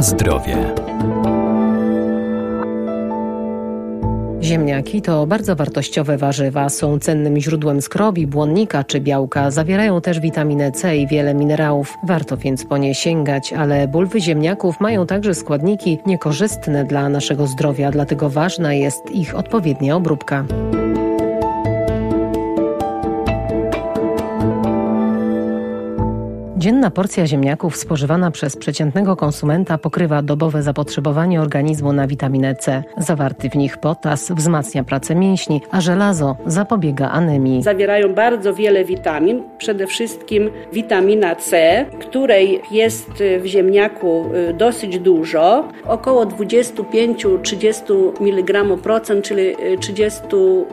[0.00, 0.56] Zdrowie.
[4.42, 10.72] Ziemniaki to bardzo wartościowe warzywa, są cennym źródłem skrobi, błonnika czy białka, zawierają też witaminę
[10.72, 11.94] C i wiele minerałów.
[12.06, 17.90] Warto więc po nie sięgać, ale bulwy ziemniaków mają także składniki niekorzystne dla naszego zdrowia,
[17.90, 20.44] dlatego ważna jest ich odpowiednia obróbka.
[26.60, 32.82] Dzienna porcja ziemniaków spożywana przez przeciętnego konsumenta pokrywa dobowe zapotrzebowanie organizmu na witaminę C.
[32.96, 37.62] Zawarty w nich potas wzmacnia pracę mięśni, a żelazo zapobiega anemii.
[37.62, 45.68] Zawierają bardzo wiele witamin, przede wszystkim witamina C, której jest w ziemniaku y, dosyć dużo,
[45.86, 50.22] około 25-30 mg procent, czyli 30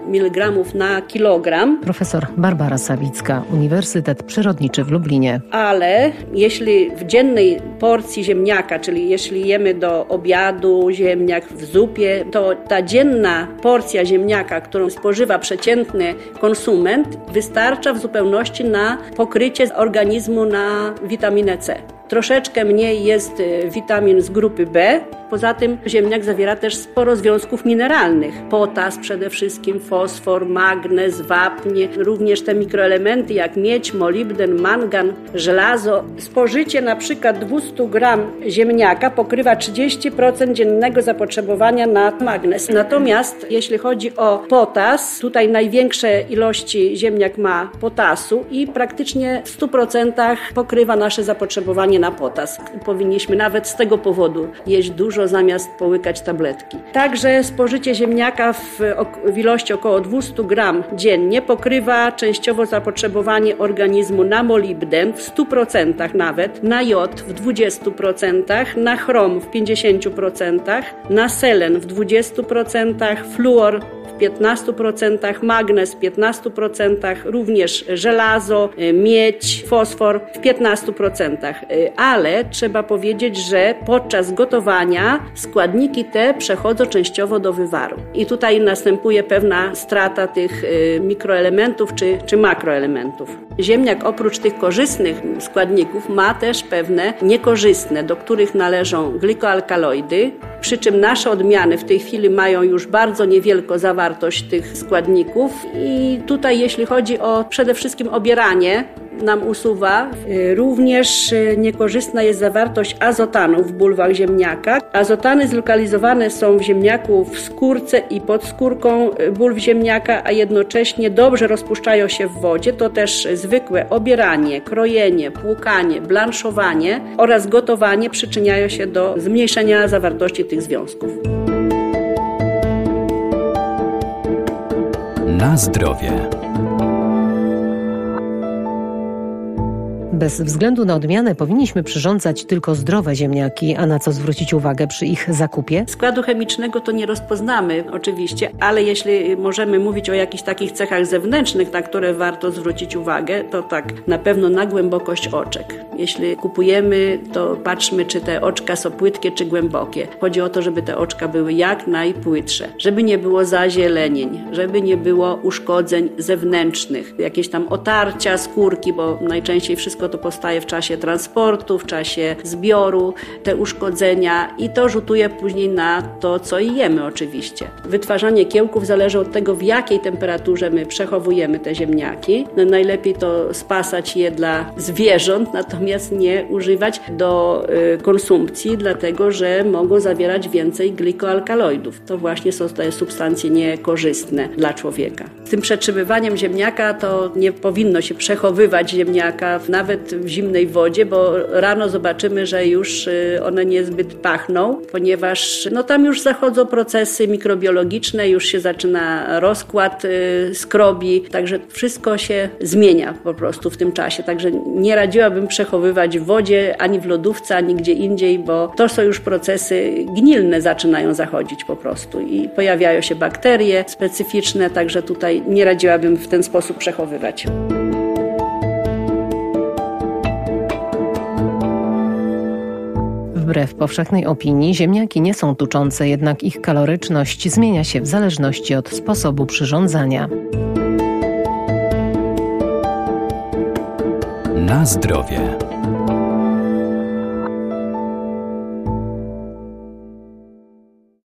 [0.08, 1.80] mg na kilogram.
[1.82, 5.42] Profesor Barbara Sawicka, Uniwersytet Przyrodniczy w Lublinie.
[5.52, 12.26] A ale jeśli w dziennej porcji ziemniaka, czyli jeśli jemy do obiadu ziemniak w zupie,
[12.32, 20.46] to ta dzienna porcja ziemniaka, którą spożywa przeciętny konsument, wystarcza w zupełności na pokrycie organizmu
[20.46, 21.97] na witaminę C.
[22.08, 25.00] Troszeczkę mniej jest y, witamin z grupy B.
[25.30, 28.34] Poza tym ziemniak zawiera też sporo związków mineralnych.
[28.50, 36.04] Potas przede wszystkim, fosfor, magnez, wapń, również te mikroelementy jak miedź, molibden, mangan, żelazo.
[36.18, 42.70] Spożycie na przykład 200 gram ziemniaka pokrywa 30% dziennego zapotrzebowania na magnez.
[42.70, 50.38] Natomiast jeśli chodzi o potas, tutaj największe ilości ziemniak ma potasu i praktycznie w 100%
[50.56, 52.58] pokrywa nasze zapotrzebowanie na potas.
[52.86, 56.78] Powinniśmy nawet z tego powodu jeść dużo zamiast połykać tabletki.
[56.94, 58.80] Także spożycie ziemniaka w,
[59.26, 66.64] w ilości około 200 gram dziennie pokrywa częściowo zapotrzebowanie organizmu na molibden w 100% nawet,
[66.64, 73.82] na jod w 20%, na chrom w 50%, na selen w 20%, fluor
[74.18, 81.56] 15%, magnez w 15%, również żelazo, y, miedź, fosfor w 15%.
[81.72, 87.98] Y, ale trzeba powiedzieć, że podczas gotowania składniki te przechodzą częściowo do wywaru.
[88.14, 93.30] I tutaj następuje pewna strata tych y, mikroelementów czy, czy makroelementów.
[93.60, 100.32] Ziemniak oprócz tych korzystnych składników ma też pewne niekorzystne, do których należą glikoalkaloidy,
[100.68, 105.52] przy czym nasze odmiany w tej chwili mają już bardzo niewielką zawartość tych składników.
[105.76, 108.84] I tutaj jeśli chodzi o przede wszystkim obieranie,
[109.24, 110.12] nam usuwa.
[110.30, 114.82] Y, również y, niekorzystna jest zawartość azotanu w bulwach ziemniaka.
[114.94, 121.10] Azotany zlokalizowane są w ziemniaku w skórce i pod skórką y, bulw ziemniaka, a jednocześnie
[121.10, 122.74] dobrze rozpuszczają się w wodzie.
[122.74, 130.62] To też zwykłe obieranie, krojenie, płukanie, blanszowanie oraz gotowanie przyczyniają się do zmniejszenia zawartości tych
[130.62, 131.12] związków.
[135.38, 136.12] Na zdrowie.
[140.14, 145.06] Bez względu na odmianę powinniśmy przyrządzać tylko zdrowe ziemniaki, a na co zwrócić uwagę przy
[145.06, 145.86] ich zakupie?
[145.88, 151.74] Składu chemicznego to nie rozpoznamy oczywiście, ale jeśli możemy mówić o jakichś takich cechach zewnętrznych,
[151.74, 155.87] na które warto zwrócić uwagę, to tak na pewno na głębokość oczek.
[155.98, 160.08] Jeśli kupujemy, to patrzmy, czy te oczka są płytkie, czy głębokie.
[160.22, 164.98] Chodzi o to, żeby te oczka były jak najpłytsze, żeby nie było zazielenień, żeby nie
[164.98, 171.80] było uszkodzeń zewnętrznych, jakieś tam otarcia skórki, bo najczęściej wszystko to powstaje w czasie transportu,
[171.80, 173.14] w czasie zbioru,
[173.44, 177.68] te uszkodzenia i to rzutuje później na to, co jemy oczywiście.
[177.86, 182.48] Wytwarzanie kiełków zależy od tego, w jakiej temperaturze my przechowujemy te ziemniaki.
[182.58, 187.64] No, najlepiej to spasać je dla zwierząt, natomiast nie używać do
[187.96, 192.02] y, konsumpcji, dlatego że mogą zawierać więcej glikoalkaloidów.
[192.06, 195.26] To właśnie są te substancje niekorzystne dla człowieka.
[195.46, 201.34] Z tym przetrzymywaniem ziemniaka to nie powinno się przechowywać ziemniaka nawet w zimnej wodzie, bo
[201.50, 208.30] rano zobaczymy, że już y, one niezbyt pachną, ponieważ no, tam już zachodzą procesy mikrobiologiczne,
[208.30, 214.24] już się zaczyna rozkład y, skrobi, także wszystko się zmienia po prostu w tym czasie.
[214.24, 219.02] Także nie radziłabym przechowywać w wodzie, ani w lodówce, ani gdzie indziej, bo to są
[219.02, 225.66] już procesy gnilne zaczynają zachodzić po prostu i pojawiają się bakterie specyficzne, także tutaj nie
[225.66, 227.48] radziłabym w ten sposób przechowywać.
[233.36, 238.90] Wbrew powszechnej opinii ziemniaki nie są tuczące, jednak ich kaloryczność zmienia się w zależności od
[238.90, 240.30] sposobu przyrządzania.
[244.68, 245.58] Na zdrowie.